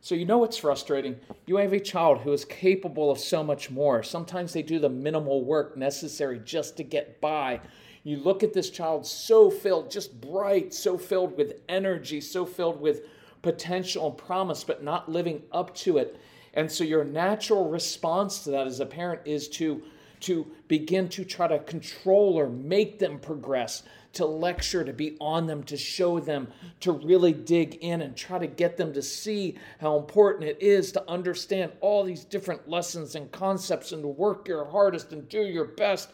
So, 0.00 0.14
you 0.14 0.24
know 0.24 0.44
it's 0.44 0.56
frustrating? 0.56 1.16
You 1.46 1.56
have 1.56 1.72
a 1.72 1.80
child 1.80 2.20
who 2.20 2.32
is 2.32 2.44
capable 2.44 3.10
of 3.10 3.18
so 3.18 3.42
much 3.42 3.68
more. 3.70 4.02
Sometimes 4.02 4.52
they 4.52 4.62
do 4.62 4.78
the 4.78 4.88
minimal 4.88 5.44
work 5.44 5.76
necessary 5.76 6.40
just 6.44 6.76
to 6.76 6.84
get 6.84 7.20
by. 7.20 7.60
You 8.04 8.18
look 8.18 8.42
at 8.42 8.52
this 8.52 8.70
child 8.70 9.06
so 9.06 9.50
filled, 9.50 9.90
just 9.90 10.20
bright, 10.20 10.72
so 10.72 10.96
filled 10.96 11.36
with 11.36 11.60
energy, 11.68 12.20
so 12.20 12.46
filled 12.46 12.80
with 12.80 13.02
potential 13.42 14.06
and 14.08 14.16
promise, 14.16 14.62
but 14.62 14.84
not 14.84 15.10
living 15.10 15.42
up 15.50 15.74
to 15.76 15.98
it. 15.98 16.16
And 16.54 16.70
so, 16.70 16.84
your 16.84 17.04
natural 17.04 17.68
response 17.68 18.44
to 18.44 18.50
that 18.52 18.68
as 18.68 18.80
a 18.80 18.86
parent 18.86 19.22
is 19.24 19.48
to, 19.50 19.82
to 20.20 20.46
begin 20.68 21.08
to 21.10 21.24
try 21.24 21.48
to 21.48 21.58
control 21.58 22.38
or 22.38 22.48
make 22.48 23.00
them 23.00 23.18
progress, 23.18 23.82
to 24.14 24.24
lecture, 24.24 24.84
to 24.84 24.92
be 24.92 25.16
on 25.20 25.46
them, 25.46 25.62
to 25.64 25.76
show 25.76 26.18
them, 26.18 26.48
to 26.80 26.92
really 26.92 27.32
dig 27.32 27.76
in 27.76 28.02
and 28.02 28.16
try 28.16 28.38
to 28.38 28.46
get 28.46 28.76
them 28.76 28.92
to 28.92 29.02
see 29.02 29.56
how 29.80 29.96
important 29.96 30.44
it 30.44 30.60
is 30.60 30.90
to 30.92 31.10
understand 31.10 31.72
all 31.80 32.04
these 32.04 32.24
different 32.24 32.68
lessons 32.68 33.14
and 33.14 33.30
concepts 33.30 33.92
and 33.92 34.02
to 34.02 34.08
work 34.08 34.48
your 34.48 34.64
hardest 34.64 35.12
and 35.12 35.28
do 35.28 35.42
your 35.42 35.66
best. 35.66 36.10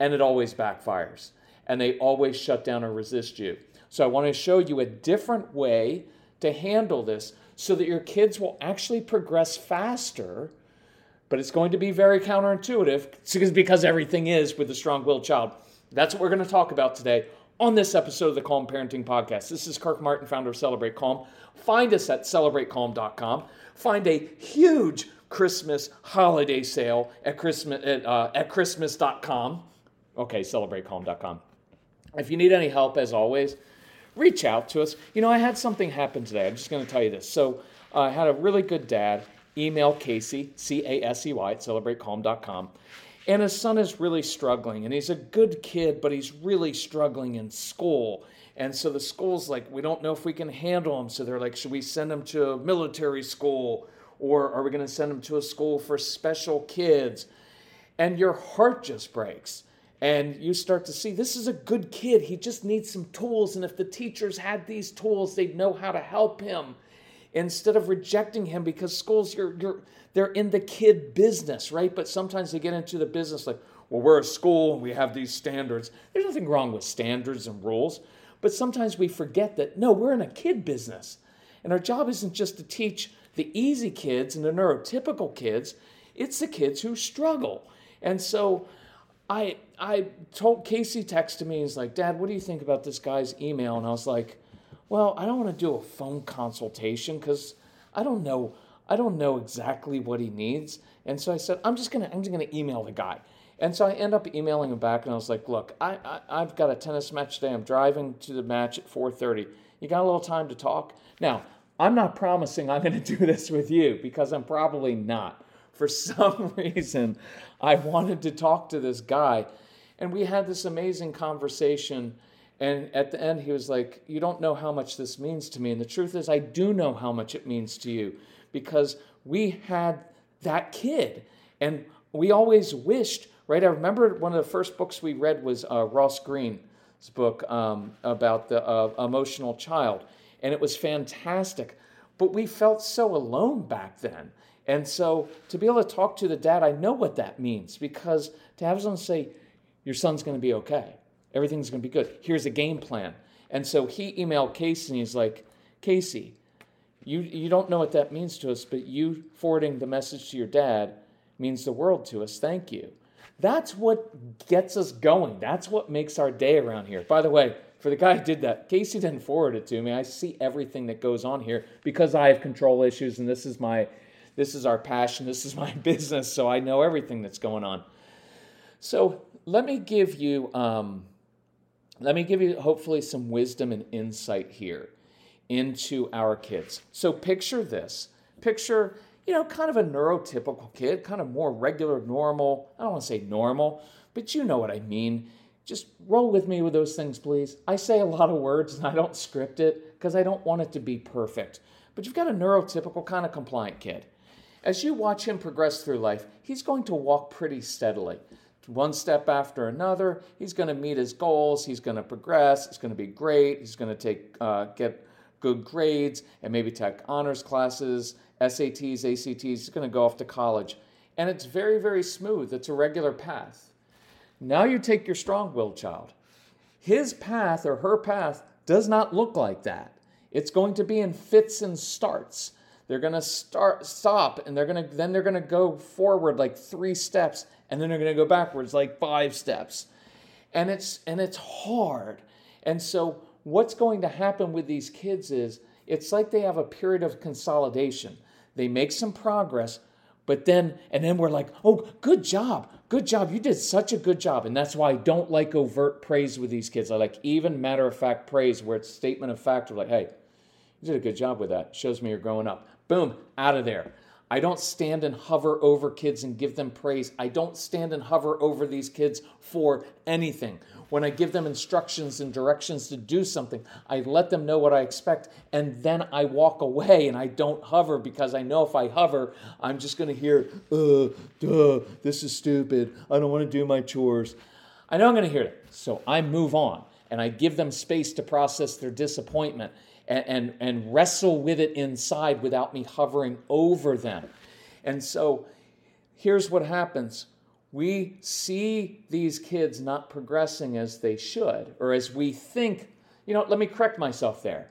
And 0.00 0.14
it 0.14 0.20
always 0.20 0.54
backfires. 0.54 1.30
And 1.66 1.80
they 1.80 1.98
always 1.98 2.36
shut 2.36 2.64
down 2.64 2.82
or 2.82 2.92
resist 2.92 3.38
you. 3.38 3.56
So 3.90 4.04
I 4.04 4.08
want 4.08 4.26
to 4.26 4.32
show 4.32 4.58
you 4.58 4.80
a 4.80 4.86
different 4.86 5.54
way 5.54 6.04
to 6.40 6.52
handle 6.52 7.02
this 7.02 7.34
so 7.56 7.74
that 7.74 7.86
your 7.86 8.00
kids 8.00 8.38
will 8.40 8.56
actually 8.60 9.00
progress 9.00 9.56
faster. 9.56 10.50
But 11.28 11.40
it's 11.40 11.50
going 11.50 11.72
to 11.72 11.78
be 11.78 11.90
very 11.90 12.20
counterintuitive 12.20 13.52
because 13.52 13.84
everything 13.84 14.28
is 14.28 14.56
with 14.56 14.70
a 14.70 14.74
strong 14.74 15.04
willed 15.04 15.24
child. 15.24 15.52
That's 15.92 16.14
what 16.14 16.20
we're 16.20 16.28
going 16.28 16.44
to 16.44 16.50
talk 16.50 16.72
about 16.72 16.96
today 16.96 17.26
on 17.58 17.74
this 17.74 17.94
episode 17.94 18.28
of 18.28 18.34
the 18.34 18.42
Calm 18.42 18.66
Parenting 18.66 19.04
Podcast. 19.04 19.48
This 19.48 19.66
is 19.66 19.78
Kirk 19.78 20.02
Martin, 20.02 20.26
founder 20.26 20.50
of 20.50 20.56
Celebrate 20.56 20.94
Calm. 20.94 21.26
Find 21.54 21.92
us 21.94 22.10
at 22.10 22.22
celebratecalm.com. 22.22 23.44
Find 23.74 24.06
a 24.06 24.18
huge 24.38 25.08
Christmas 25.28 25.90
holiday 26.02 26.62
sale 26.62 27.10
at, 27.24 27.36
Christmas, 27.36 27.84
at, 27.84 28.04
uh, 28.04 28.30
at 28.34 28.48
Christmas.com. 28.48 29.62
Okay, 30.16 30.40
celebratecalm.com. 30.40 31.40
If 32.16 32.30
you 32.30 32.36
need 32.36 32.52
any 32.52 32.68
help, 32.68 32.96
as 32.96 33.12
always, 33.12 33.56
reach 34.14 34.44
out 34.44 34.68
to 34.70 34.82
us. 34.82 34.96
You 35.14 35.22
know, 35.22 35.30
I 35.30 35.38
had 35.38 35.56
something 35.56 35.90
happen 35.90 36.24
today. 36.24 36.46
I'm 36.46 36.56
just 36.56 36.70
going 36.70 36.84
to 36.84 36.90
tell 36.90 37.02
you 37.02 37.10
this. 37.10 37.28
So 37.28 37.60
uh, 37.94 38.02
I 38.02 38.10
had 38.10 38.28
a 38.28 38.32
really 38.32 38.62
good 38.62 38.86
dad 38.86 39.22
email 39.56 39.94
Casey, 39.94 40.52
C 40.56 40.84
A 40.84 41.02
S 41.02 41.26
E 41.26 41.32
Y, 41.32 41.52
at 41.52 41.60
celebratecalm.com. 41.60 42.68
And 43.28 43.42
his 43.42 43.58
son 43.58 43.76
is 43.76 44.00
really 44.00 44.22
struggling, 44.22 44.86
and 44.86 44.94
he's 44.94 45.10
a 45.10 45.14
good 45.14 45.62
kid, 45.62 46.00
but 46.00 46.10
he's 46.10 46.32
really 46.32 46.72
struggling 46.72 47.34
in 47.34 47.50
school. 47.50 48.24
And 48.56 48.74
so 48.74 48.90
the 48.90 48.98
school's 48.98 49.50
like, 49.50 49.70
we 49.70 49.82
don't 49.82 50.02
know 50.02 50.12
if 50.12 50.24
we 50.24 50.32
can 50.32 50.48
handle 50.48 50.98
him. 50.98 51.10
So 51.10 51.24
they're 51.24 51.38
like, 51.38 51.54
should 51.54 51.70
we 51.70 51.82
send 51.82 52.10
him 52.10 52.22
to 52.24 52.52
a 52.52 52.56
military 52.56 53.22
school? 53.22 53.86
Or 54.18 54.52
are 54.52 54.62
we 54.62 54.70
going 54.70 54.84
to 54.84 54.92
send 54.92 55.12
him 55.12 55.20
to 55.22 55.36
a 55.36 55.42
school 55.42 55.78
for 55.78 55.96
special 55.98 56.62
kids? 56.62 57.26
And 57.98 58.18
your 58.18 58.32
heart 58.32 58.82
just 58.82 59.12
breaks. 59.12 59.62
And 60.00 60.34
you 60.36 60.54
start 60.54 60.84
to 60.86 60.92
see 60.92 61.12
this 61.12 61.36
is 61.36 61.48
a 61.48 61.52
good 61.52 61.92
kid. 61.92 62.22
He 62.22 62.36
just 62.36 62.64
needs 62.64 62.90
some 62.90 63.04
tools. 63.12 63.56
And 63.56 63.64
if 63.64 63.76
the 63.76 63.84
teachers 63.84 64.38
had 64.38 64.66
these 64.66 64.90
tools, 64.90 65.36
they'd 65.36 65.56
know 65.56 65.72
how 65.72 65.92
to 65.92 66.00
help 66.00 66.40
him 66.40 66.74
instead 67.32 67.76
of 67.76 67.88
rejecting 67.88 68.46
him 68.46 68.64
because 68.64 68.96
schools, 68.96 69.34
you're, 69.34 69.54
you're, 69.60 69.82
they're 70.14 70.32
in 70.32 70.50
the 70.50 70.60
kid 70.60 71.14
business, 71.14 71.70
right? 71.70 71.94
But 71.94 72.08
sometimes 72.08 72.52
they 72.52 72.58
get 72.58 72.74
into 72.74 72.98
the 72.98 73.06
business 73.06 73.46
like, 73.46 73.60
well, 73.90 74.02
we're 74.02 74.18
a 74.18 74.24
school 74.24 74.74
and 74.74 74.82
we 74.82 74.92
have 74.92 75.14
these 75.14 75.34
standards. 75.34 75.90
There's 76.12 76.24
nothing 76.24 76.48
wrong 76.48 76.72
with 76.72 76.82
standards 76.82 77.46
and 77.46 77.62
rules, 77.64 78.00
but 78.40 78.52
sometimes 78.52 78.98
we 78.98 79.08
forget 79.08 79.56
that 79.56 79.78
no, 79.78 79.92
we're 79.92 80.12
in 80.12 80.22
a 80.22 80.26
kid 80.26 80.64
business. 80.64 81.18
And 81.64 81.72
our 81.72 81.78
job 81.78 82.08
isn't 82.08 82.32
just 82.32 82.56
to 82.56 82.62
teach 82.62 83.12
the 83.34 83.50
easy 83.58 83.90
kids 83.90 84.36
and 84.36 84.44
the 84.44 84.50
neurotypical 84.50 85.34
kids, 85.34 85.74
it's 86.14 86.38
the 86.38 86.48
kids 86.48 86.80
who 86.80 86.96
struggle. 86.96 87.70
And 88.02 88.20
so 88.20 88.66
I 89.30 89.56
I 89.78 90.06
told 90.34 90.64
Casey 90.64 91.04
texted 91.04 91.46
me, 91.46 91.60
he's 91.60 91.76
like, 91.76 91.94
Dad, 91.94 92.18
what 92.18 92.28
do 92.28 92.34
you 92.34 92.40
think 92.40 92.62
about 92.62 92.82
this 92.82 92.98
guy's 92.98 93.34
email? 93.40 93.76
And 93.76 93.86
I 93.86 93.90
was 93.90 94.06
like, 94.06 94.40
Well, 94.88 95.14
I 95.16 95.26
don't 95.26 95.38
want 95.38 95.50
to 95.50 95.64
do 95.64 95.74
a 95.74 95.82
phone 95.82 96.22
consultation 96.22 97.18
because 97.18 97.54
I 97.94 98.02
don't 98.02 98.22
know 98.22 98.54
I 98.88 98.96
don't 98.96 99.18
know 99.18 99.36
exactly 99.36 100.00
what 100.00 100.18
he 100.18 100.30
needs. 100.30 100.78
And 101.04 101.20
so 101.20 101.32
I 101.32 101.36
said, 101.36 101.60
I'm 101.64 101.76
just 101.76 101.90
gonna 101.90 102.10
I'm 102.12 102.22
just 102.22 102.32
gonna 102.32 102.46
email 102.52 102.82
the 102.82 102.92
guy. 102.92 103.20
And 103.58 103.74
so 103.74 103.86
I 103.86 103.92
end 103.92 104.14
up 104.14 104.32
emailing 104.34 104.70
him 104.70 104.78
back, 104.78 105.04
and 105.04 105.12
I 105.12 105.16
was 105.16 105.28
like, 105.28 105.48
"Look, 105.48 105.74
I, 105.80 105.98
I 106.28 106.38
have 106.38 106.54
got 106.54 106.70
a 106.70 106.76
tennis 106.76 107.12
match 107.12 107.40
today. 107.40 107.52
I'm 107.52 107.64
driving 107.64 108.14
to 108.20 108.32
the 108.32 108.42
match 108.42 108.78
at 108.78 108.88
4:30. 108.88 109.48
You 109.80 109.88
got 109.88 110.00
a 110.00 110.04
little 110.04 110.20
time 110.20 110.48
to 110.48 110.54
talk?" 110.54 110.94
Now, 111.20 111.42
I'm 111.80 111.94
not 111.94 112.14
promising 112.14 112.70
I'm 112.70 112.82
going 112.82 113.02
to 113.02 113.16
do 113.16 113.26
this 113.26 113.50
with 113.50 113.70
you 113.70 113.98
because 114.00 114.32
I'm 114.32 114.44
probably 114.44 114.94
not. 114.94 115.44
For 115.72 115.88
some 115.88 116.54
reason, 116.56 117.16
I 117.60 117.74
wanted 117.74 118.22
to 118.22 118.30
talk 118.30 118.68
to 118.70 118.80
this 118.80 119.00
guy, 119.00 119.46
and 119.98 120.12
we 120.12 120.24
had 120.24 120.46
this 120.46 120.64
amazing 120.64 121.12
conversation. 121.12 122.14
And 122.60 122.90
at 122.94 123.10
the 123.10 123.22
end, 123.22 123.42
he 123.42 123.52
was 123.52 123.68
like, 123.68 124.02
You 124.06 124.20
don't 124.20 124.40
know 124.40 124.54
how 124.54 124.72
much 124.72 124.96
this 124.96 125.18
means 125.18 125.48
to 125.50 125.62
me. 125.62 125.70
And 125.70 125.80
the 125.80 125.86
truth 125.86 126.14
is, 126.14 126.28
I 126.28 126.38
do 126.38 126.72
know 126.72 126.92
how 126.92 127.12
much 127.12 127.34
it 127.34 127.46
means 127.46 127.78
to 127.78 127.90
you 127.90 128.14
because 128.52 128.96
we 129.24 129.60
had 129.66 130.00
that 130.42 130.72
kid. 130.72 131.24
And 131.60 131.84
we 132.12 132.30
always 132.30 132.74
wished, 132.74 133.28
right? 133.46 133.62
I 133.62 133.68
remember 133.68 134.14
one 134.14 134.32
of 134.32 134.44
the 134.44 134.50
first 134.50 134.76
books 134.76 135.02
we 135.02 135.12
read 135.12 135.42
was 135.42 135.64
uh, 135.70 135.84
Ross 135.84 136.18
Greene's 136.18 136.58
book 137.14 137.44
um, 137.50 137.92
about 138.02 138.48
the 138.48 138.66
uh, 138.66 138.90
emotional 138.98 139.54
child. 139.54 140.04
And 140.42 140.52
it 140.52 140.60
was 140.60 140.76
fantastic. 140.76 141.78
But 142.16 142.32
we 142.32 142.46
felt 142.46 142.82
so 142.82 143.14
alone 143.14 143.66
back 143.66 144.00
then. 144.00 144.32
And 144.66 144.86
so 144.86 145.28
to 145.48 145.58
be 145.58 145.66
able 145.66 145.82
to 145.82 145.94
talk 145.94 146.16
to 146.18 146.28
the 146.28 146.36
dad, 146.36 146.62
I 146.62 146.72
know 146.72 146.92
what 146.92 147.16
that 147.16 147.40
means 147.40 147.78
because 147.78 148.30
to 148.58 148.64
have 148.64 148.80
someone 148.82 148.98
say, 148.98 149.28
Your 149.84 149.94
son's 149.94 150.22
going 150.22 150.36
to 150.36 150.40
be 150.40 150.54
okay, 150.54 150.96
everything's 151.34 151.70
going 151.70 151.82
to 151.82 151.88
be 151.88 151.92
good, 151.92 152.16
here's 152.20 152.46
a 152.46 152.50
game 152.50 152.78
plan. 152.78 153.14
And 153.50 153.66
so 153.66 153.86
he 153.86 154.12
emailed 154.14 154.54
Casey 154.54 154.92
and 154.92 154.98
he's 154.98 155.14
like, 155.14 155.46
Casey, 155.80 156.34
you, 157.04 157.20
you 157.20 157.48
don't 157.48 157.70
know 157.70 157.78
what 157.78 157.92
that 157.92 158.12
means 158.12 158.38
to 158.38 158.50
us, 158.50 158.64
but 158.64 158.86
you 158.86 159.24
forwarding 159.34 159.78
the 159.78 159.86
message 159.86 160.30
to 160.30 160.36
your 160.36 160.46
dad 160.46 160.94
means 161.38 161.64
the 161.64 161.72
world 161.72 162.04
to 162.06 162.22
us. 162.22 162.38
Thank 162.38 162.72
you. 162.72 162.92
That's 163.40 163.76
what 163.76 164.46
gets 164.48 164.76
us 164.76 164.92
going. 164.92 165.38
That's 165.38 165.68
what 165.68 165.90
makes 165.90 166.18
our 166.18 166.30
day 166.30 166.58
around 166.58 166.86
here. 166.86 167.02
By 167.02 167.22
the 167.22 167.30
way, 167.30 167.56
for 167.78 167.90
the 167.90 167.96
guy 167.96 168.16
who 168.18 168.24
did 168.24 168.42
that, 168.42 168.68
Casey 168.68 168.98
didn't 168.98 169.22
forward 169.22 169.54
it 169.54 169.66
to 169.68 169.80
me. 169.80 169.92
I 169.92 170.02
see 170.02 170.36
everything 170.40 170.86
that 170.86 171.00
goes 171.00 171.24
on 171.24 171.40
here 171.40 171.64
because 171.84 172.14
I 172.14 172.28
have 172.28 172.40
control 172.40 172.82
issues 172.82 173.20
and 173.20 173.28
this 173.28 173.46
is 173.46 173.60
my 173.60 173.88
this 174.34 174.54
is 174.54 174.66
our 174.66 174.78
passion, 174.78 175.26
this 175.26 175.44
is 175.44 175.56
my 175.56 175.72
business, 175.82 176.32
so 176.32 176.48
I 176.48 176.60
know 176.60 176.82
everything 176.82 177.22
that's 177.22 177.38
going 177.38 177.64
on. 177.64 177.82
So 178.78 179.22
let 179.46 179.64
me 179.64 179.78
give 179.78 180.14
you 180.14 180.52
um, 180.54 181.04
let 182.00 182.14
me 182.14 182.22
give 182.22 182.40
you 182.40 182.58
hopefully 182.60 183.00
some 183.00 183.28
wisdom 183.28 183.72
and 183.72 183.84
insight 183.92 184.50
here 184.50 184.90
into 185.48 186.08
our 186.12 186.36
kids. 186.36 186.82
So 186.92 187.12
picture 187.12 187.64
this. 187.64 188.08
Picture, 188.40 188.96
you 189.26 189.32
know, 189.32 189.44
kind 189.44 189.70
of 189.70 189.76
a 189.76 189.82
neurotypical 189.82 190.72
kid, 190.74 191.02
kind 191.02 191.20
of 191.20 191.30
more 191.30 191.52
regular, 191.52 192.00
normal. 192.00 192.72
I 192.78 192.82
don't 192.82 192.92
want 192.92 193.02
to 193.02 193.06
say 193.06 193.20
normal, 193.20 193.82
but 194.14 194.34
you 194.34 194.44
know 194.44 194.58
what 194.58 194.70
I 194.70 194.80
mean. 194.80 195.30
Just 195.64 195.86
roll 196.06 196.30
with 196.30 196.48
me 196.48 196.62
with 196.62 196.72
those 196.72 196.94
things, 196.94 197.18
please. 197.18 197.56
I 197.66 197.76
say 197.76 198.00
a 198.00 198.04
lot 198.04 198.30
of 198.30 198.36
words 198.36 198.76
and 198.76 198.86
I 198.86 198.94
don't 198.94 199.16
script 199.16 199.60
it 199.60 199.98
because 199.98 200.14
I 200.14 200.22
don't 200.22 200.44
want 200.46 200.62
it 200.62 200.72
to 200.72 200.80
be 200.80 200.98
perfect. 200.98 201.60
But 201.94 202.06
you've 202.06 202.14
got 202.14 202.28
a 202.28 202.32
neurotypical 202.32 203.04
kind 203.04 203.26
of 203.26 203.32
compliant 203.32 203.80
kid. 203.80 204.06
As 204.62 204.84
you 204.84 204.94
watch 204.94 205.26
him 205.26 205.38
progress 205.38 205.82
through 205.82 205.98
life, 205.98 206.26
he's 206.42 206.62
going 206.62 206.84
to 206.84 206.94
walk 206.94 207.30
pretty 207.30 207.60
steadily. 207.60 208.18
One 208.68 208.92
step 208.92 209.30
after 209.30 209.68
another, 209.68 210.22
he's 210.38 210.52
going 210.52 210.68
to 210.68 210.74
meet 210.74 210.98
his 210.98 211.14
goals. 211.14 211.64
He's 211.64 211.80
going 211.80 211.96
to 211.96 212.02
progress. 212.02 212.66
It's 212.66 212.76
going 212.76 212.90
to 212.90 212.96
be 212.96 213.06
great. 213.06 213.60
He's 213.60 213.76
going 213.76 213.88
to 213.88 213.94
take 213.94 214.36
uh, 214.42 214.66
get 214.76 215.06
good 215.40 215.64
grades 215.64 216.22
and 216.42 216.52
maybe 216.52 216.70
take 216.70 216.98
honors 217.08 217.42
classes, 217.42 218.16
SATs, 218.42 219.10
ACTs. 219.10 219.42
He's 219.42 219.70
going 219.70 219.88
to 219.88 219.92
go 219.92 220.04
off 220.04 220.18
to 220.18 220.24
college. 220.26 220.76
And 221.16 221.30
it's 221.30 221.46
very, 221.46 221.80
very 221.80 222.02
smooth. 222.02 222.52
It's 222.52 222.68
a 222.68 222.74
regular 222.74 223.10
path. 223.10 223.70
Now 224.38 224.64
you 224.64 224.78
take 224.78 225.06
your 225.06 225.16
strong 225.16 225.54
willed 225.54 225.78
child. 225.78 226.12
His 226.78 227.14
path 227.14 227.64
or 227.64 227.76
her 227.76 227.96
path 227.96 228.42
does 228.66 228.86
not 228.86 229.14
look 229.14 229.34
like 229.34 229.62
that. 229.62 229.96
It's 230.30 230.50
going 230.50 230.74
to 230.74 230.84
be 230.84 231.00
in 231.00 231.14
fits 231.14 231.62
and 231.62 231.78
starts. 231.78 232.52
They're 232.86 232.98
going 232.98 233.14
to 233.14 233.22
start 233.22 233.86
stop 233.86 234.46
and 234.46 234.54
they're 234.54 234.66
going 234.66 234.88
to 234.88 234.94
then 234.94 235.12
they're 235.12 235.22
going 235.22 235.34
to 235.34 235.40
go 235.40 235.76
forward 235.76 236.38
like 236.38 236.56
3 236.56 236.94
steps 236.94 237.46
and 237.70 237.80
then 237.80 237.88
they're 237.88 237.98
going 237.98 238.10
to 238.10 238.22
go 238.22 238.28
backwards 238.28 238.74
like 238.74 238.98
5 238.98 239.34
steps. 239.34 239.86
And 240.54 240.70
it's 240.70 241.00
and 241.06 241.20
it's 241.20 241.36
hard. 241.36 242.22
And 242.62 242.80
so 242.80 243.22
what's 243.44 243.74
going 243.74 244.00
to 244.02 244.08
happen 244.08 244.52
with 244.52 244.66
these 244.66 244.90
kids 244.90 245.30
is 245.30 245.60
it's 245.86 246.12
like 246.12 246.30
they 246.30 246.40
have 246.40 246.56
a 246.56 246.64
period 246.64 247.02
of 247.02 247.20
consolidation. 247.20 248.18
They 248.56 248.68
make 248.68 248.92
some 248.92 249.12
progress, 249.12 249.78
but 250.26 250.44
then, 250.44 250.78
and 250.90 251.02
then 251.04 251.16
we're 251.16 251.30
like, 251.30 251.48
oh, 251.64 251.88
good 252.00 252.24
job, 252.24 252.70
good 252.88 253.06
job. 253.06 253.32
You 253.32 253.40
did 253.40 253.54
such 253.54 253.92
a 253.92 253.96
good 253.96 254.20
job. 254.20 254.44
And 254.44 254.56
that's 254.56 254.74
why 254.76 254.90
I 254.90 254.96
don't 254.96 255.30
like 255.30 255.54
overt 255.54 256.02
praise 256.02 256.38
with 256.38 256.50
these 256.50 256.68
kids. 256.68 256.90
I 256.90 256.96
like 256.96 257.16
even 257.22 257.60
matter 257.60 257.86
of 257.86 257.96
fact 257.96 258.28
praise 258.28 258.62
where 258.62 258.76
it's 258.76 258.88
statement 258.88 259.32
of 259.32 259.40
fact. 259.40 259.70
We're 259.70 259.76
like, 259.76 259.88
hey, 259.88 260.08
You 260.80 260.86
did 260.86 260.96
a 260.96 261.00
good 261.00 261.16
job 261.16 261.40
with 261.40 261.50
that. 261.50 261.74
Shows 261.74 262.00
me 262.02 262.10
you're 262.10 262.18
growing 262.18 262.46
up. 262.46 262.68
Boom, 262.86 263.16
out 263.36 263.56
of 263.56 263.64
there. 263.64 263.92
I 264.30 264.40
don't 264.40 264.60
stand 264.60 265.04
and 265.04 265.14
hover 265.14 265.58
over 265.62 265.90
kids 265.90 266.24
and 266.24 266.36
give 266.36 266.54
them 266.54 266.70
praise. 266.70 267.12
I 267.18 267.28
don't 267.28 267.56
stand 267.56 267.92
and 267.92 268.02
hover 268.02 268.40
over 268.42 268.66
these 268.66 268.88
kids 268.90 269.22
for 269.40 269.86
anything. 270.06 270.58
When 270.90 271.04
I 271.04 271.10
give 271.10 271.32
them 271.32 271.46
instructions 271.46 272.20
and 272.20 272.32
directions 272.32 272.88
to 272.88 272.96
do 272.96 273.24
something, 273.24 273.64
I 273.88 274.00
let 274.00 274.30
them 274.30 274.46
know 274.46 274.58
what 274.58 274.72
I 274.72 274.80
expect 274.80 275.28
and 275.52 275.82
then 275.82 276.06
I 276.12 276.24
walk 276.26 276.60
away 276.60 277.08
and 277.08 277.16
I 277.16 277.26
don't 277.26 277.62
hover 277.62 277.98
because 277.98 278.34
I 278.34 278.42
know 278.42 278.66
if 278.66 278.74
I 278.74 278.88
hover, 278.88 279.34
I'm 279.60 279.78
just 279.78 279.96
going 279.96 280.08
to 280.08 280.18
hear, 280.18 280.48
uh, 280.72 281.08
duh, 281.40 281.80
this 282.02 282.22
is 282.22 282.36
stupid. 282.36 282.94
I 283.10 283.18
don't 283.18 283.30
want 283.30 283.50
to 283.50 283.58
do 283.58 283.64
my 283.66 283.80
chores. 283.80 284.34
I 284.90 284.96
know 284.96 285.08
I'm 285.08 285.14
going 285.14 285.24
to 285.24 285.30
hear 285.30 285.42
it. 285.42 285.66
So 285.70 286.02
I 286.06 286.22
move 286.22 286.54
on 286.54 286.84
and 287.10 287.20
I 287.20 287.28
give 287.28 287.56
them 287.56 287.70
space 287.70 288.12
to 288.14 288.22
process 288.22 288.76
their 288.76 288.90
disappointment 288.90 289.72
and, 290.08 290.24
and, 290.26 290.54
and 290.58 290.94
wrestle 290.94 291.40
with 291.42 291.60
it 291.60 291.72
inside 291.72 292.42
without 292.42 292.74
me 292.74 292.82
hovering 292.82 293.38
over 293.48 293.96
them. 293.96 294.28
And 294.84 295.02
so 295.02 295.46
here's 296.16 296.50
what 296.50 296.64
happens 296.64 297.26
we 297.70 298.16
see 298.22 299.04
these 299.10 299.38
kids 299.38 299.78
not 299.78 300.08
progressing 300.08 300.78
as 300.78 301.00
they 301.00 301.18
should, 301.18 301.74
or 301.78 301.92
as 301.92 302.12
we 302.12 302.32
think. 302.32 302.88
You 303.26 303.34
know, 303.34 303.44
let 303.46 303.58
me 303.58 303.66
correct 303.66 303.98
myself 303.98 304.42
there. 304.42 304.70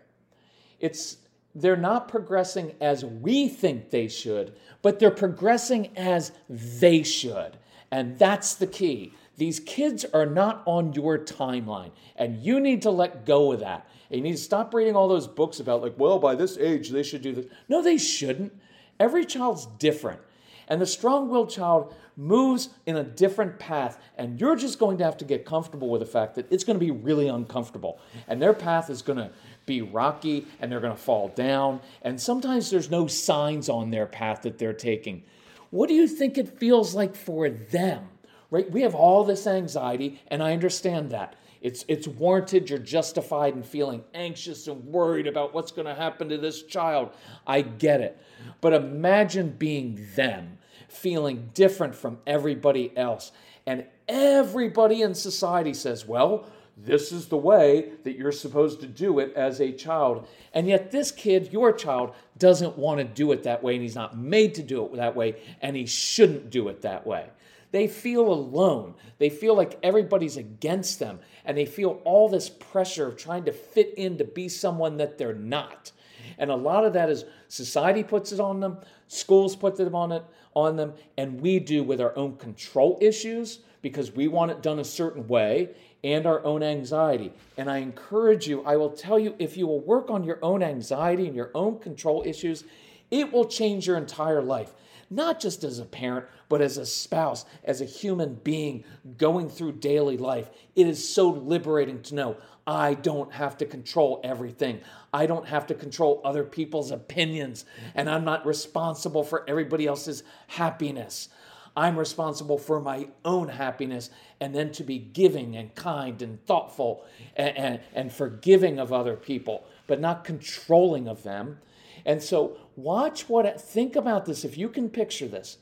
It's 0.80 1.18
they're 1.54 1.76
not 1.76 2.08
progressing 2.08 2.76
as 2.82 3.06
we 3.06 3.50
think 3.50 3.92
they 3.92 4.08
should, 4.08 4.56
but 4.82 5.00
they're 5.00 5.12
progressing 5.12 5.96
as 5.96 6.32
they 6.50 7.04
should. 7.04 7.58
And 7.92 8.18
that's 8.18 8.56
the 8.56 8.68
key. 8.68 9.14
These 9.38 9.60
kids 9.60 10.04
are 10.06 10.26
not 10.26 10.64
on 10.66 10.94
your 10.94 11.20
timeline, 11.20 11.92
and 12.16 12.44
you 12.44 12.60
need 12.60 12.82
to 12.82 12.92
let 12.92 13.26
go 13.26 13.52
of 13.52 13.60
that. 13.60 13.88
And 14.10 14.18
you 14.18 14.24
need 14.24 14.34
to 14.34 14.38
stop 14.38 14.74
reading 14.74 14.96
all 14.96 15.08
those 15.08 15.28
books 15.28 15.60
about, 15.60 15.82
like, 15.82 15.96
well, 15.98 16.20
by 16.20 16.36
this 16.36 16.58
age, 16.58 16.90
they 16.90 17.04
should 17.04 17.22
do 17.22 17.34
this. 17.34 17.46
No, 17.68 17.82
they 17.82 17.98
shouldn't. 17.98 18.54
Every 19.00 19.26
child's 19.26 19.66
different. 19.78 20.20
And 20.68 20.82
the 20.82 20.86
strong 20.86 21.30
willed 21.30 21.50
child 21.50 21.94
moves 22.16 22.70
in 22.86 22.98
a 22.98 23.04
different 23.04 23.60
path, 23.60 24.02
and 24.18 24.40
you're 24.40 24.56
just 24.56 24.80
going 24.80 24.98
to 24.98 25.04
have 25.04 25.18
to 25.18 25.26
get 25.26 25.46
comfortable 25.46 25.90
with 25.90 26.02
the 26.02 26.08
fact 26.08 26.36
that 26.36 26.52
it's 26.52 26.64
going 26.64 26.78
to 26.78 26.84
be 26.84 26.92
really 26.92 27.28
uncomfortable. 27.28 28.00
And 28.28 28.42
their 28.42 28.54
path 28.54 28.90
is 28.90 29.02
going 29.02 29.20
to 29.20 29.30
be 29.66 29.82
rocky, 29.82 30.48
and 30.60 30.72
they're 30.72 30.80
going 30.80 30.96
to 30.96 31.02
fall 31.02 31.30
down. 31.30 31.82
And 32.02 32.20
sometimes 32.20 32.70
there's 32.70 32.90
no 32.90 33.08
signs 33.08 33.70
on 33.70 33.92
their 33.92 34.08
path 34.08 34.42
that 34.42 34.58
they're 34.58 34.74
taking. 34.74 35.24
What 35.70 35.88
do 35.90 35.94
you 35.94 36.08
think 36.08 36.38
it 36.38 36.60
feels 36.60 36.96
like 36.96 37.16
for 37.16 37.50
them? 37.50 38.10
right? 38.52 38.70
We 38.70 38.82
have 38.82 38.96
all 38.96 39.24
this 39.24 39.48
anxiety, 39.48 40.22
and 40.28 40.42
I 40.42 40.54
understand 40.54 41.12
that. 41.12 41.36
It's, 41.62 41.86
it's 41.88 42.08
warranted. 42.08 42.70
You're 42.70 42.80
justified 42.80 43.54
in 43.54 43.64
feeling 43.64 44.04
anxious 44.14 44.68
and 44.68 44.84
worried 44.86 45.28
about 45.28 45.54
what's 45.54 45.72
going 45.72 45.88
to 45.88 45.96
happen 45.96 46.30
to 46.30 46.38
this 46.38 46.64
child. 46.64 47.10
I 47.46 47.62
get 47.62 48.02
it. 48.02 48.22
But 48.62 48.74
imagine 48.74 49.56
being 49.58 50.08
them, 50.16 50.58
feeling 50.88 51.50
different 51.54 51.96
from 51.96 52.20
everybody 52.28 52.96
else. 52.98 53.32
And 53.66 53.86
everybody 54.08 55.02
in 55.02 55.14
society 55.14 55.74
says, 55.74 56.06
well, 56.06 56.48
this 56.78 57.12
is 57.12 57.26
the 57.26 57.38
way 57.38 57.92
that 58.04 58.16
you're 58.16 58.32
supposed 58.32 58.82
to 58.82 58.88
do 58.88 59.18
it 59.18 59.34
as 59.36 59.60
a 59.60 59.72
child. 59.72 60.28
And 60.54 60.68
yet, 60.68 60.92
this 60.92 61.12
kid, 61.12 61.52
your 61.52 61.74
child, 61.74 62.14
doesn't 62.38 62.78
want 62.78 63.00
to 63.00 63.04
do 63.04 63.32
it 63.32 63.44
that 63.44 63.64
way, 63.64 63.74
and 63.74 63.82
he's 63.82 63.96
not 63.96 64.16
made 64.16 64.54
to 64.56 64.64
do 64.64 64.86
it 64.86 64.96
that 64.96 65.16
way, 65.16 65.38
and 65.62 65.76
he 65.76 65.88
shouldn't 65.88 66.52
do 66.52 66.68
it 66.68 66.84
that 66.84 67.08
way. 67.08 67.26
They 67.72 67.88
feel 67.88 68.32
alone. 68.32 68.96
They 69.18 69.30
feel 69.30 69.56
like 69.56 69.80
everybody's 69.84 70.38
against 70.38 71.00
them, 71.00 71.20
and 71.44 71.58
they 71.58 71.66
feel 71.66 72.02
all 72.06 72.30
this 72.30 72.50
pressure 72.50 73.08
of 73.08 73.18
trying 73.18 73.46
to 73.46 73.52
fit 73.52 73.94
in 73.98 74.18
to 74.18 74.24
be 74.24 74.48
someone 74.50 74.98
that 74.98 75.18
they're 75.18 75.34
not. 75.34 75.92
And 76.38 76.50
a 76.50 76.56
lot 76.56 76.86
of 76.86 76.94
that 76.94 77.10
is 77.10 77.26
society 77.48 78.04
puts 78.04 78.32
it 78.32 78.40
on 78.40 78.60
them, 78.60 78.78
schools 79.08 79.56
put 79.56 79.80
it 79.80 79.94
on 79.94 80.12
it 80.12 80.24
on 80.56 80.76
them, 80.76 80.94
and 81.18 81.42
we 81.42 81.60
do 81.60 81.84
with 81.84 82.02
our 82.02 82.16
own 82.18 82.38
control 82.38 82.98
issues 83.02 83.60
because 83.82 84.12
we 84.12 84.28
want 84.28 84.52
it 84.52 84.62
done 84.62 84.80
a 84.80 84.84
certain 84.84 85.28
way 85.28 85.70
and 86.04 86.26
our 86.26 86.44
own 86.44 86.64
anxiety. 86.64 87.32
And 87.58 87.70
I 87.70 87.78
encourage 87.78 88.48
you, 88.48 88.64
I 88.64 88.76
will 88.78 88.90
tell 88.90 89.20
you, 89.20 89.36
if 89.40 89.58
you 89.58 89.68
will 89.68 89.80
work 89.80 90.10
on 90.10 90.24
your 90.24 90.40
own 90.42 90.64
anxiety 90.64 91.28
and 91.28 91.36
your 91.36 91.52
own 91.54 91.80
control 91.80 92.24
issues, 92.26 92.64
it 93.12 93.32
will 93.32 93.46
change 93.46 93.88
your 93.88 93.98
entire 93.98 94.42
life 94.42 94.74
not 95.10 95.40
just 95.40 95.64
as 95.64 95.80
a 95.80 95.86
parent, 95.86 96.26
but 96.50 96.62
as 96.62 96.78
a 96.78 96.86
spouse, 96.86 97.46
as 97.64 97.82
a 97.82 97.86
human 97.86 98.36
being 98.36 98.84
going 99.18 99.50
through 99.50 99.74
daily 99.74 100.18
life. 100.18 100.50
It 100.76 100.88
is 100.88 101.14
so 101.14 101.30
liberating 101.30 102.02
to 102.04 102.16
know 102.16 102.38
I 102.66 102.96
don't 102.96 103.32
have 103.32 103.58
to 103.60 103.66
control 103.66 104.20
everything. 104.24 104.82
I 105.14 105.26
don't 105.26 105.48
have 105.48 105.68
to 105.68 105.74
control 105.74 106.22
other 106.26 106.44
people's 106.44 106.92
opinions, 106.92 107.64
and 107.96 108.10
I'm 108.10 108.26
not 108.26 108.46
responsible 108.46 109.24
for 109.24 109.50
everybody 109.50 109.88
else's 109.88 110.24
happiness. 110.48 111.30
I'm 111.78 111.98
responsible 111.98 112.58
for 112.58 112.82
my 112.82 113.08
own 113.24 113.50
happiness 113.50 114.10
and 114.42 114.54
then 114.54 114.72
to 114.74 114.84
be 114.84 114.98
giving 114.98 115.56
and 115.56 115.74
kind 115.76 116.20
and 116.24 116.44
thoughtful 116.48 117.06
and, 117.36 117.56
and, 117.56 117.80
and 117.94 118.12
forgiving 118.12 118.80
of 118.80 118.92
other 118.92 119.16
people, 119.16 119.64
but 119.86 120.00
not 120.00 120.24
controlling 120.24 121.08
of 121.08 121.22
them. 121.22 121.60
And 122.04 122.24
so 122.24 122.58
watch 122.76 123.30
what, 123.30 123.62
think 123.62 123.96
about 123.96 124.26
this. 124.26 124.44
If 124.44 124.58
you 124.58 124.70
can 124.70 124.90
picture 124.90 125.28
this, 125.28 125.60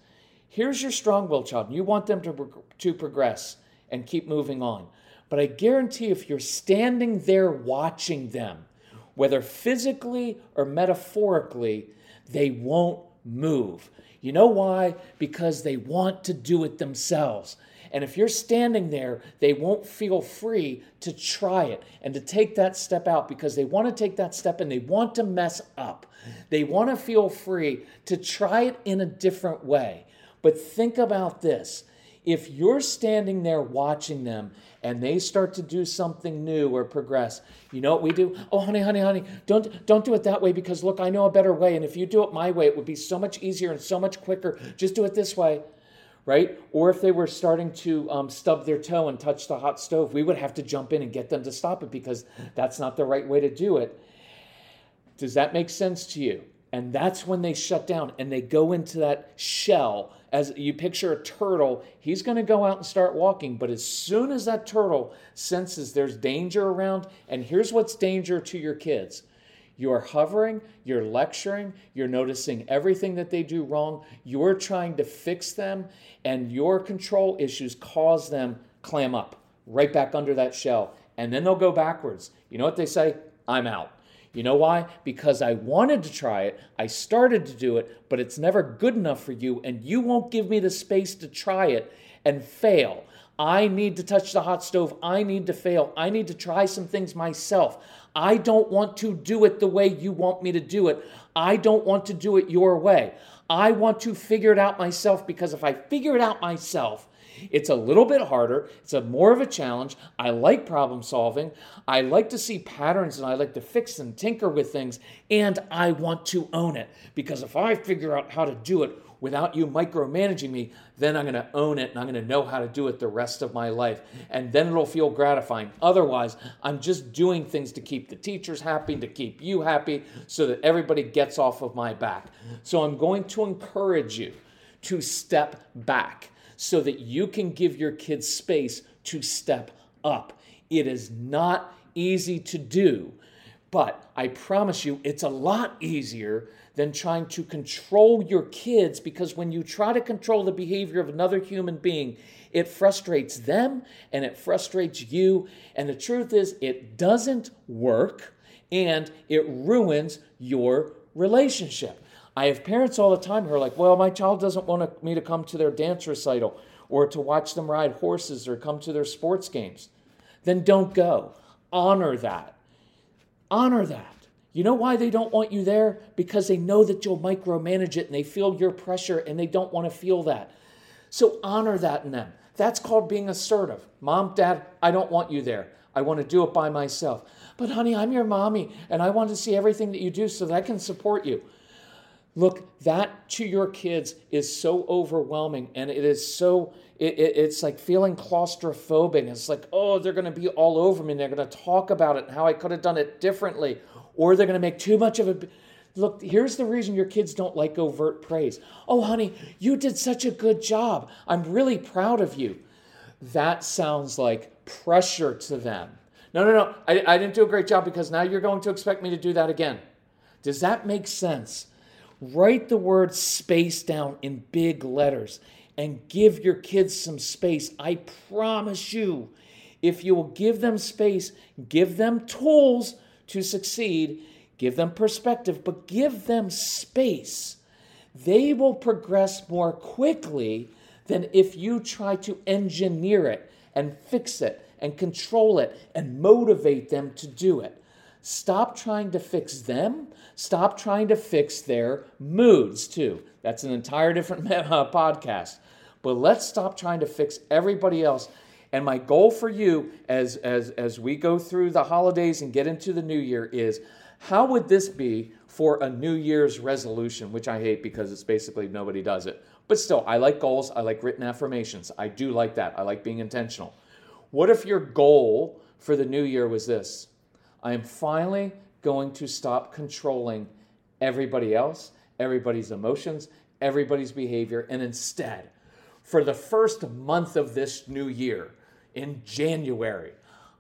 here's 0.48 0.82
your 0.82 0.92
strong 0.92 1.28
willed 1.28 1.48
child. 1.48 1.70
You 1.70 1.84
want 1.84 2.06
them 2.06 2.22
to, 2.22 2.64
to 2.78 2.94
progress 2.94 3.58
and 3.90 4.08
keep 4.08 4.26
moving 4.26 4.62
on. 4.62 4.88
But 5.28 5.42
I 5.42 5.48
guarantee 5.48 6.12
if 6.12 6.30
you're 6.30 6.40
standing 6.40 7.20
there 7.26 7.52
watching 7.52 8.30
them, 8.30 8.68
whether 9.16 9.42
physically 9.42 10.38
or 10.56 10.64
metaphorically, 10.64 11.90
they 12.30 12.52
won't 12.52 13.02
move. 13.26 13.90
You 14.25 14.31
know 14.31 14.48
why? 14.48 14.95
Because 15.19 15.62
they 15.62 15.77
want 15.77 16.24
to 16.24 16.33
do 16.33 16.63
it 16.63 16.80
themselves. 16.80 17.57
And 17.92 18.04
if 18.04 18.18
you're 18.18 18.27
standing 18.27 18.89
there, 18.89 19.22
they 19.39 19.54
won't 19.54 19.86
feel 19.86 20.19
free 20.19 20.81
to 21.01 21.13
try 21.13 21.66
it 21.66 21.83
and 22.01 22.12
to 22.16 22.19
take 22.19 22.56
that 22.56 22.75
step 22.75 23.07
out 23.07 23.27
because 23.27 23.56
they 23.56 23.66
want 23.66 23.88
to 23.88 23.94
take 23.94 24.16
that 24.16 24.33
step 24.33 24.62
and 24.62 24.72
they 24.72 24.80
want 24.80 25.13
to 25.16 25.24
mess 25.24 25.62
up. 25.77 26.07
They 26.50 26.63
want 26.63 26.89
to 26.89 26.95
feel 26.95 27.30
free 27.30 27.86
to 28.06 28.18
try 28.18 28.63
it 28.63 28.80
in 28.83 29.00
a 29.00 29.06
different 29.06 29.63
way. 29.63 30.07
But 30.42 30.60
think 30.60 30.98
about 30.98 31.44
this 31.44 31.83
if 32.25 32.50
you're 32.50 32.81
standing 32.81 33.44
there 33.44 33.62
watching 33.62 34.24
them 34.24 34.51
and 34.83 35.01
they 35.01 35.19
start 35.19 35.54
to 35.54 35.62
do 35.62 35.86
something 35.86 36.44
new 36.44 36.69
or 36.69 36.83
progress 36.83 37.42
you 37.72 37.81
know 37.81 37.94
what 37.94 38.01
we 38.01 38.12
do 38.12 38.36
oh 38.51 38.60
honey 38.60 38.81
honey 38.81 39.00
honey 39.00 39.24
don't 39.45 39.86
don't 39.86 40.06
do 40.06 40.13
it 40.13 40.24
that 40.24 40.42
way 40.42 40.51
because 40.51 40.83
look 40.83 41.00
i 41.00 41.10
know 41.10 41.25
a 41.25 41.31
better 41.31 41.54
way 41.54 41.75
and 41.75 41.86
if 41.86 41.95
you 41.95 42.06
do 42.06 42.24
it 42.24 42.33
my 42.33 42.51
way 42.51 42.66
it 42.66 42.75
would 42.75 42.86
be 42.86 42.95
so 42.95 43.19
much 43.19 43.42
easier 43.42 43.72
and 43.72 43.81
so 43.81 44.00
much 44.00 44.22
quicker 44.22 44.60
just 44.77 44.96
do 44.96 45.05
it 45.05 45.13
this 45.13 45.38
way 45.38 45.62
right? 46.25 46.60
Or 46.72 46.89
if 46.89 47.01
they 47.01 47.12
were 47.12 47.27
starting 47.27 47.72
to 47.74 48.10
um, 48.10 48.29
stub 48.29 48.65
their 48.65 48.79
toe 48.79 49.10
and 49.10 49.20
touch 49.20 49.48
the 49.48 49.60
hot 49.60 49.79
stove, 49.79 50.13
we 50.13 50.24
would 50.24 50.38
have 50.38 50.53
to 50.55 50.63
jump 50.63 50.91
in 50.91 51.01
and 51.01 51.13
get 51.13 51.29
them 51.29 51.44
to 51.44 51.51
stop 51.51 51.84
it 51.84 51.91
because 51.91 52.25
that's 52.55 52.79
not 52.79 52.98
the 52.98 53.05
right 53.05 53.27
way 53.27 53.39
to 53.39 53.53
do 53.53 53.77
it. 53.77 54.00
Does 55.17 55.36
that 55.36 55.53
make 55.53 55.70
sense 55.70 56.08
to 56.08 56.22
you? 56.22 56.44
And 56.75 56.91
that's 56.91 57.25
when 57.25 57.41
they 57.41 57.53
shut 57.53 57.88
down 57.88 58.12
and 58.20 58.29
they 58.29 58.41
go 58.41 58.74
into 58.74 58.98
that 58.98 59.32
shell. 59.38 60.12
As 60.34 60.51
you 60.58 60.74
picture 60.74 61.13
a 61.13 61.24
turtle, 61.24 61.86
he's 62.01 62.22
going 62.22 62.36
to 62.36 62.44
go 62.44 62.65
out 62.65 62.75
and 62.75 62.86
start 62.86 63.15
walking. 63.15 63.55
But 63.55 63.70
as 63.70 63.86
soon 63.86 64.29
as 64.29 64.44
that 64.44 64.67
turtle 64.67 65.13
senses 65.36 65.94
there's 65.94 66.17
danger 66.17 66.67
around, 66.67 67.08
and 67.29 67.46
here's 67.46 67.72
what's 67.72 67.96
danger 67.96 68.41
to 68.41 68.58
your 68.58 68.75
kids 68.75 69.24
you're 69.77 70.01
hovering, 70.01 70.60
you're 70.84 71.05
lecturing, 71.05 71.72
you're 71.94 72.10
noticing 72.10 72.70
everything 72.70 73.15
that 73.15 73.29
they 73.29 73.41
do 73.41 73.63
wrong, 73.63 74.03
you're 74.25 74.53
trying 74.53 74.98
to 74.98 75.05
fix 75.05 75.53
them, 75.53 75.86
and 76.25 76.51
your 76.51 76.82
control 76.82 77.38
issues 77.39 77.74
cause 77.75 78.29
them 78.29 78.60
clam 78.82 79.15
up 79.15 79.38
right 79.65 79.94
back 79.94 80.13
under 80.13 80.34
that 80.34 80.53
shell. 80.53 80.94
And 81.15 81.32
then 81.32 81.46
they'll 81.46 81.55
go 81.55 81.72
backwards. 81.72 82.32
You 82.50 82.58
know 82.58 82.65
what 82.65 82.75
they 82.75 82.86
say? 82.86 83.15
I'm 83.48 83.65
out. 83.65 83.95
You 84.36 84.44
know 84.44 84.56
why? 84.56 84.86
Because 85.04 85.42
I 85.42 85.54
wanted 85.54 86.04
to 86.04 86.13
try 86.13 86.44
it, 86.44 86.60
I 86.77 86.88
started 86.88 87.46
to 87.48 87.54
do 87.54 87.77
it, 87.77 88.04
but 88.10 88.20
it's 88.20 88.38
never 88.38 88.62
good 88.62 88.96
enough 88.96 89.24
for 89.24 89.32
you, 89.32 89.62
and 89.63 89.84
you 89.84 90.01
won't 90.01 90.30
give 90.30 90.50
me 90.50 90.60
the 90.60 90.70
space 90.70 91.15
to 91.15 91.27
try 91.27 91.68
it 91.68 91.92
and 92.25 92.44
fail. 92.44 93.06
I 93.39 93.68
need 93.68 93.98
to 93.98 94.04
touch 94.04 94.34
the 94.34 94.42
hot 94.42 94.63
stove. 94.63 94.98
I 95.01 95.24
need 95.24 95.48
to 95.48 95.54
fail. 95.54 95.94
I 95.98 96.10
need 96.10 96.27
to 96.27 96.34
try 96.34 96.65
some 96.65 96.88
things 96.88 97.15
myself. 97.15 97.84
I 98.15 98.38
don't 98.38 98.70
want 98.72 98.98
to 98.98 99.13
do 99.13 99.44
it 99.46 99.60
the 99.60 99.68
way 99.68 99.88
you 99.88 100.12
want 100.12 100.44
me 100.44 100.51
to 100.54 100.60
do 100.60 100.88
it. 100.88 101.06
I 101.36 101.58
don't 101.58 101.86
want 101.86 102.06
to 102.06 102.13
do 102.13 102.38
it 102.38 102.50
your 102.50 102.77
way. 102.77 103.13
I 103.50 103.72
want 103.72 104.00
to 104.01 104.15
figure 104.15 104.51
it 104.51 104.60
out 104.60 104.80
myself 104.80 105.27
because 105.27 105.54
if 105.54 105.63
I 105.63 105.74
figure 105.74 106.15
it 106.15 106.22
out 106.22 106.42
myself, 106.42 107.08
It's 107.51 107.70
a 107.70 107.75
little 107.75 108.06
bit 108.06 108.22
harder. 108.22 108.70
It's 108.82 108.94
a 108.94 109.01
more 109.01 109.32
of 109.32 109.42
a 109.42 109.46
challenge. 109.46 109.96
I 110.18 110.30
like 110.30 110.65
problem 110.65 111.04
solving. 111.04 111.51
I 111.88 112.01
like 112.01 112.30
to 112.30 112.38
see 112.38 112.60
patterns 112.60 113.18
and 113.18 113.25
I 113.25 113.36
like 113.36 113.54
to 113.54 113.62
fix 113.62 114.00
and 114.00 114.18
tinker 114.18 114.50
with 114.50 114.72
things. 114.72 115.00
And 115.30 115.60
I 115.72 115.92
want 115.92 116.25
to 116.27 116.50
own 116.54 116.77
it 116.77 116.89
because 117.13 117.44
if 117.44 117.56
I 117.56 117.75
figure 117.75 118.18
out 118.18 118.32
how 118.32 118.46
to 118.46 118.56
do 118.56 118.84
it 118.84 119.00
without 119.22 119.56
you 119.56 119.65
micromanaging 119.65 120.51
me, 120.51 120.72
then 120.98 121.18
I'm 121.18 121.24
going 121.24 121.34
to 121.34 121.50
own 121.54 121.80
it 121.80 121.89
and 121.89 122.00
I'm 122.00 122.06
going 122.06 122.22
to 122.22 122.27
know 122.27 122.44
how 122.44 122.60
to 122.60 122.68
do 122.68 122.88
it 122.88 123.00
the 123.00 123.08
rest 123.08 123.42
of 123.42 123.54
my 123.54 123.70
life. 123.70 124.01
And 124.30 124.51
then 124.51 124.68
it'll 124.68 124.86
feel 124.86 125.10
gratifying. 125.10 125.72
Otherwise, 125.82 126.38
I'm 126.62 126.80
just 126.80 127.12
doing 127.12 127.46
things 127.46 127.72
to 127.74 127.82
keep 127.82 128.10
the 128.10 128.15
teachers 128.15 128.62
happy, 128.62 128.96
to 128.96 129.08
keep 129.08 129.42
you 129.42 129.62
happy, 129.62 130.04
so 130.27 130.46
that 130.48 130.60
everybody 130.63 131.04
gets 131.04 131.39
off 131.39 131.62
of 131.62 131.75
my 131.75 131.94
back. 131.94 132.27
So 132.63 132.84
I'm 132.84 132.98
going 132.98 133.24
to 133.25 133.46
encourage 133.46 134.20
you 134.20 134.34
to 134.84 135.01
step 135.01 135.70
back 135.74 136.30
so 136.58 136.82
that 136.82 137.00
you 137.00 137.28
can 137.28 137.52
give 137.52 137.78
your 137.78 137.92
kids 137.92 138.28
space 138.28 138.82
to 139.06 139.22
step 139.22 139.72
up. 140.04 140.40
It 140.70 140.88
is 140.88 141.12
not 141.12 141.74
easy 141.94 142.40
to 142.40 142.58
do, 142.58 143.14
but 143.72 144.10
I 144.16 144.30
promise 144.30 144.86
you, 144.86 145.00
it's 145.04 145.24
a 145.24 145.30
lot 145.30 145.76
easier 145.80 146.50
than 146.76 146.92
trying 146.92 147.26
to 147.28 147.44
control 147.44 148.24
your 148.24 148.44
kids 148.44 149.00
because 149.00 149.36
when 149.36 149.52
you 149.52 149.64
try 149.64 149.94
to 149.94 150.02
control 150.02 150.44
the 150.44 150.52
behavior 150.52 151.00
of 151.00 151.10
another 151.10 151.40
human 151.40 151.78
being, 151.78 152.18
it 152.52 152.68
frustrates 152.68 153.38
them 153.40 153.84
and 154.12 154.24
it 154.24 154.38
frustrates 154.38 155.12
you. 155.12 155.48
And 155.76 155.90
the 155.90 155.96
truth 155.96 156.34
is, 156.34 156.56
it 156.62 156.98
doesn't 156.98 157.52
work 157.68 158.34
and 158.72 159.12
it 159.30 159.46
ruins 159.48 160.20
your 160.40 160.94
relationship. 161.14 162.02
I 162.36 162.48
have 162.48 162.63
parents 162.63 163.00
all 163.00 163.12
the 163.12 163.22
time 163.22 163.46
who 163.46 163.54
are 163.54 163.60
like, 163.60 163.77
well, 163.77 163.96
my 163.96 164.10
child 164.10 164.42
doesn't 164.42 164.65
want 164.65 165.04
me 165.04 165.15
to 165.15 165.22
come 165.22 165.44
to 165.46 165.58
their 165.58 165.72
dance 165.72 166.06
recital 166.06 166.60
or 166.89 167.08
to 167.08 167.22
watch 167.22 167.56
them 167.56 167.72
ride 167.72 167.94
horses 167.94 168.48
or 168.48 168.58
come 168.58 168.80
to 168.82 168.92
their 168.92 169.06
sports 169.06 169.48
games. 169.48 169.89
Then 170.44 170.63
don't 170.63 170.94
go. 170.94 171.34
Honor 171.72 172.18
that. 172.18 172.56
Honor 173.50 173.86
that. 173.86 174.27
You 174.54 174.63
know 174.63 174.74
why 174.74 174.96
they 174.96 175.10
don't 175.10 175.34
want 175.34 175.51
you 175.51 175.63
there? 175.63 176.00
Because 176.15 176.48
they 176.48 176.58
know 176.58 176.84
that 176.86 177.04
you'll 177.04 177.20
micromanage 177.20 177.98
it 177.98 178.06
and 178.06 178.15
they 178.15 178.24
feel 178.24 178.56
your 178.56 178.72
pressure 178.72 179.20
and 179.20 179.39
they 179.39 179.48
don't 179.48 179.74
want 179.74 179.89
to 179.89 179.98
feel 179.98 180.24
that. 180.24 180.51
So 181.10 181.39
honor 181.44 181.77
that 181.77 182.06
in 182.06 182.12
them. 182.12 182.32
That's 182.56 182.80
called 182.80 183.10
being 183.10 183.30
assertive. 183.30 183.86
Mom, 184.00 184.34
dad, 184.36 184.65
I 184.82 184.92
don't 184.92 185.12
want 185.12 185.32
you 185.32 185.42
there. 185.42 185.72
I 185.94 186.01
want 186.01 186.20
to 186.20 186.25
do 186.25 186.44
it 186.44 186.54
by 186.54 186.70
myself. 186.70 187.30
But 187.58 187.70
honey, 187.70 187.96
I'm 187.96 188.12
your 188.12 188.24
mommy 188.24 188.74
and 188.89 189.01
I 189.01 189.10
want 189.10 189.30
to 189.30 189.36
see 189.36 189.56
everything 189.56 189.92
that 189.92 190.01
you 190.01 190.10
do 190.10 190.27
so 190.27 190.46
that 190.46 190.54
I 190.54 190.62
can 190.62 190.80
support 190.80 191.25
you. 191.25 191.42
Look, 192.36 192.80
that 192.82 193.30
to 193.30 193.46
your 193.46 193.68
kids 193.68 194.15
is 194.30 194.54
so 194.54 194.86
overwhelming 194.89 195.70
and 195.74 195.89
it 195.89 196.04
is 196.04 196.36
so, 196.36 196.74
it, 197.00 197.18
it, 197.18 197.38
it's 197.38 197.63
like 197.63 197.80
feeling 197.80 198.15
claustrophobic. 198.15 199.30
It's 199.30 199.48
like, 199.48 199.65
oh, 199.72 200.00
they're 200.00 200.13
going 200.13 200.25
to 200.25 200.32
be 200.32 200.50
all 200.50 200.77
over 200.77 201.01
me 201.01 201.12
and 201.12 201.20
they're 201.20 201.30
going 201.30 201.48
to 201.48 201.58
talk 201.58 201.92
about 201.92 202.18
it 202.18 202.25
and 202.25 202.36
how 202.36 202.46
I 202.46 202.51
could 202.51 202.72
have 202.72 202.82
done 202.82 202.98
it 202.98 203.22
differently. 203.22 203.80
Or 204.15 204.36
they're 204.36 204.48
going 204.48 204.60
to 204.60 204.68
make 204.68 204.80
too 204.80 204.98
much 204.98 205.20
of 205.20 205.27
a. 205.30 205.48
Look, 205.98 206.22
here's 206.22 206.58
the 206.58 206.65
reason 206.65 206.94
your 206.94 207.06
kids 207.06 207.34
don't 207.34 207.56
like 207.56 207.77
overt 207.77 208.22
praise. 208.22 208.60
Oh, 208.86 209.01
honey, 209.01 209.34
you 209.60 209.77
did 209.77 209.98
such 209.98 210.25
a 210.25 210.32
good 210.32 210.62
job. 210.62 211.10
I'm 211.27 211.44
really 211.44 211.77
proud 211.77 212.20
of 212.20 212.36
you. 212.36 212.60
That 213.22 213.63
sounds 213.63 214.18
like 214.18 214.65
pressure 214.65 215.34
to 215.34 215.58
them. 215.58 215.98
No, 216.34 216.44
no, 216.44 216.51
no. 216.51 216.75
I, 216.86 217.01
I 217.08 217.18
didn't 217.18 217.34
do 217.34 217.44
a 217.44 217.48
great 217.48 217.68
job 217.68 217.86
because 217.86 218.12
now 218.12 218.24
you're 218.24 218.42
going 218.42 218.60
to 218.62 218.70
expect 218.70 219.01
me 219.01 219.10
to 219.10 219.18
do 219.18 219.32
that 219.34 219.50
again. 219.50 219.80
Does 220.44 220.60
that 220.60 220.86
make 220.86 221.08
sense? 221.08 221.68
Write 222.34 222.70
the 222.70 222.77
word 222.77 223.13
space 223.13 223.84
down 223.84 224.17
in 224.22 224.46
big 224.51 224.84
letters 224.84 225.39
and 225.77 226.08
give 226.08 226.39
your 226.39 226.55
kids 226.55 227.00
some 227.00 227.20
space. 227.20 227.72
I 227.77 227.96
promise 228.29 228.94
you, 228.94 229.29
if 229.82 230.03
you 230.03 230.15
will 230.15 230.29
give 230.29 230.62
them 230.62 230.77
space, 230.77 231.32
give 231.70 231.98
them 231.98 232.25
tools 232.25 232.96
to 233.27 233.41
succeed, 233.41 234.22
give 234.58 234.75
them 234.75 234.91
perspective, 234.91 235.63
but 235.63 235.88
give 235.88 236.25
them 236.25 236.50
space. 236.50 237.58
They 238.15 238.53
will 238.53 238.74
progress 238.74 239.48
more 239.50 239.74
quickly 239.74 240.70
than 241.08 241.27
if 241.34 241.55
you 241.55 241.79
try 241.79 242.15
to 242.17 242.41
engineer 242.48 243.27
it 243.27 243.51
and 243.75 243.98
fix 244.08 244.41
it 244.41 244.65
and 244.79 244.98
control 244.98 245.60
it 245.60 245.77
and 245.94 246.22
motivate 246.22 246.89
them 246.89 247.13
to 247.15 247.27
do 247.27 247.60
it. 247.60 247.82
Stop 248.27 248.75
trying 248.75 249.12
to 249.12 249.20
fix 249.20 249.62
them. 249.62 250.08
Stop 250.34 250.79
trying 250.79 251.08
to 251.10 251.15
fix 251.15 251.62
their 251.62 252.05
moods, 252.17 252.88
too. 252.88 253.22
That's 253.44 253.63
an 253.63 253.72
entire 253.72 254.13
different 254.13 254.46
podcast. 254.48 255.60
But 256.01 256.13
let's 256.13 256.44
stop 256.44 256.75
trying 256.75 257.01
to 257.01 257.05
fix 257.05 257.38
everybody 257.51 258.03
else. 258.03 258.27
And 258.72 258.84
my 258.84 258.98
goal 258.98 259.29
for 259.29 259.48
you 259.48 259.91
as, 260.10 260.38
as, 260.38 260.72
as 260.72 261.00
we 261.00 261.15
go 261.17 261.38
through 261.38 261.70
the 261.70 261.84
holidays 261.84 262.41
and 262.41 262.51
get 262.51 262.65
into 262.65 262.94
the 262.94 263.01
new 263.03 263.20
year 263.20 263.46
is 263.46 263.82
how 264.17 264.48
would 264.48 264.67
this 264.67 264.89
be 264.89 265.32
for 265.46 265.84
a 265.84 265.89
New 265.91 266.13
Year's 266.13 266.58
resolution, 266.58 267.32
which 267.32 267.48
I 267.48 267.60
hate 267.60 267.84
because 267.84 268.12
it's 268.12 268.24
basically 268.24 268.67
nobody 268.67 269.03
does 269.03 269.27
it. 269.27 269.46
But 269.67 269.77
still, 269.77 270.03
I 270.08 270.17
like 270.17 270.39
goals. 270.39 270.72
I 270.72 270.82
like 270.82 271.03
written 271.03 271.22
affirmations. 271.22 271.91
I 271.96 272.08
do 272.08 272.32
like 272.32 272.55
that. 272.55 272.74
I 272.75 272.82
like 272.82 273.03
being 273.03 273.20
intentional. 273.20 273.75
What 274.32 274.50
if 274.50 274.65
your 274.65 274.79
goal 274.79 275.62
for 275.77 275.96
the 275.96 276.05
new 276.05 276.24
year 276.24 276.48
was 276.48 276.65
this? 276.65 277.10
I 277.64 277.74
am 277.74 277.84
finally 277.84 278.52
going 278.82 279.12
to 279.14 279.28
stop 279.28 279.74
controlling 279.74 280.48
everybody 281.02 281.56
else, 281.56 281.92
everybody's 282.20 282.72
emotions, 282.72 283.30
everybody's 283.62 284.12
behavior, 284.12 284.68
and 284.70 284.82
instead, 284.82 285.50
for 286.04 286.24
the 286.24 286.34
first 286.34 286.88
month 286.90 287.36
of 287.36 287.56
this 287.56 287.88
new 287.88 288.08
year, 288.08 288.52
in 288.94 289.22
January, 289.26 290.12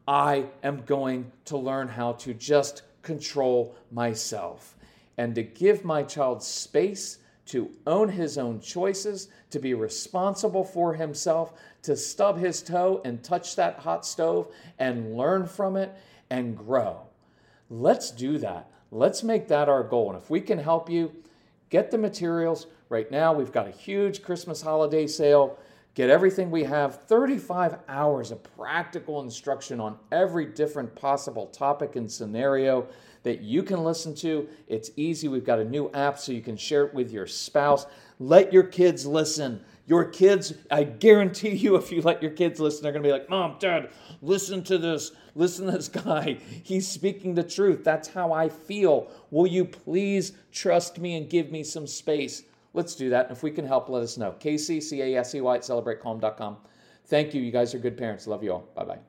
I 0.07 0.45
am 0.63 0.83
going 0.85 1.31
to 1.45 1.57
learn 1.57 1.87
how 1.87 2.13
to 2.13 2.33
just 2.33 2.83
control 3.01 3.75
myself 3.91 4.75
and 5.17 5.33
to 5.35 5.43
give 5.43 5.85
my 5.85 6.03
child 6.03 6.43
space 6.43 7.19
to 7.45 7.69
own 7.85 8.09
his 8.09 8.37
own 8.37 8.59
choices, 8.59 9.29
to 9.51 9.59
be 9.59 9.73
responsible 9.73 10.63
for 10.63 10.93
himself, 10.95 11.53
to 11.83 11.95
stub 11.95 12.39
his 12.39 12.61
toe 12.61 13.01
and 13.05 13.23
touch 13.23 13.55
that 13.55 13.77
hot 13.79 14.05
stove 14.05 14.51
and 14.79 15.15
learn 15.15 15.45
from 15.45 15.77
it 15.77 15.95
and 16.29 16.57
grow. 16.57 17.01
Let's 17.69 18.11
do 18.11 18.37
that. 18.39 18.69
Let's 18.91 19.23
make 19.23 19.47
that 19.47 19.69
our 19.69 19.83
goal. 19.83 20.11
And 20.11 20.21
if 20.21 20.29
we 20.29 20.41
can 20.41 20.59
help 20.59 20.89
you, 20.89 21.11
get 21.69 21.91
the 21.91 21.97
materials. 21.97 22.67
Right 22.89 23.09
now, 23.09 23.33
we've 23.33 23.51
got 23.51 23.67
a 23.67 23.71
huge 23.71 24.21
Christmas 24.21 24.61
holiday 24.61 25.07
sale. 25.07 25.57
Get 25.95 26.09
everything 26.09 26.51
we 26.51 26.63
have 26.65 27.03
35 27.07 27.77
hours 27.87 28.31
of 28.31 28.43
practical 28.57 29.21
instruction 29.21 29.79
on 29.79 29.97
every 30.11 30.45
different 30.45 30.93
possible 30.93 31.47
topic 31.47 31.95
and 31.95 32.11
scenario 32.11 32.87
that 33.23 33.41
you 33.41 33.63
can 33.63 33.83
listen 33.83 34.13
to. 34.15 34.47
It's 34.67 34.91
easy. 34.97 35.29
We've 35.29 35.45
got 35.45 35.59
a 35.59 35.65
new 35.65 35.89
app 35.93 36.19
so 36.19 36.31
you 36.31 36.41
can 36.41 36.57
share 36.57 36.85
it 36.85 36.93
with 36.93 37.11
your 37.11 37.25
spouse. 37.25 37.87
Let 38.19 38.51
your 38.51 38.63
kids 38.63 39.05
listen. 39.05 39.63
Your 39.87 40.05
kids, 40.05 40.53
I 40.71 40.83
guarantee 40.83 41.51
you, 41.51 41.75
if 41.75 41.91
you 41.91 42.01
let 42.01 42.21
your 42.21 42.31
kids 42.31 42.59
listen, 42.59 42.83
they're 42.83 42.91
going 42.91 43.03
to 43.03 43.07
be 43.07 43.13
like, 43.13 43.29
Mom, 43.29 43.57
Dad, 43.59 43.89
listen 44.21 44.63
to 44.63 44.77
this. 44.77 45.11
Listen 45.35 45.67
to 45.67 45.73
this 45.73 45.87
guy. 46.05 46.37
He's 46.63 46.87
speaking 46.87 47.35
the 47.35 47.43
truth. 47.43 47.83
That's 47.83 48.07
how 48.07 48.33
I 48.33 48.49
feel. 48.49 49.11
Will 49.29 49.47
you 49.47 49.65
please 49.65 50.31
trust 50.51 50.97
me 50.97 51.17
and 51.17 51.29
give 51.29 51.51
me 51.51 51.63
some 51.63 51.85
space? 51.85 52.43
Let's 52.73 52.95
do 52.95 53.09
that. 53.11 53.27
And 53.27 53.37
if 53.37 53.43
we 53.43 53.51
can 53.51 53.65
help, 53.65 53.89
let 53.89 54.01
us 54.01 54.17
know. 54.17 54.31
Casey, 54.33 54.81
C 54.81 55.01
A 55.01 55.19
S 55.19 55.35
E 55.35 55.41
Y 55.41 55.55
at 55.55 55.61
celebratecalm.com. 55.61 56.57
Thank 57.05 57.33
you. 57.33 57.41
You 57.41 57.51
guys 57.51 57.75
are 57.75 57.79
good 57.79 57.97
parents. 57.97 58.25
Love 58.27 58.43
you 58.43 58.53
all. 58.53 58.67
Bye 58.75 58.85
bye. 58.85 59.05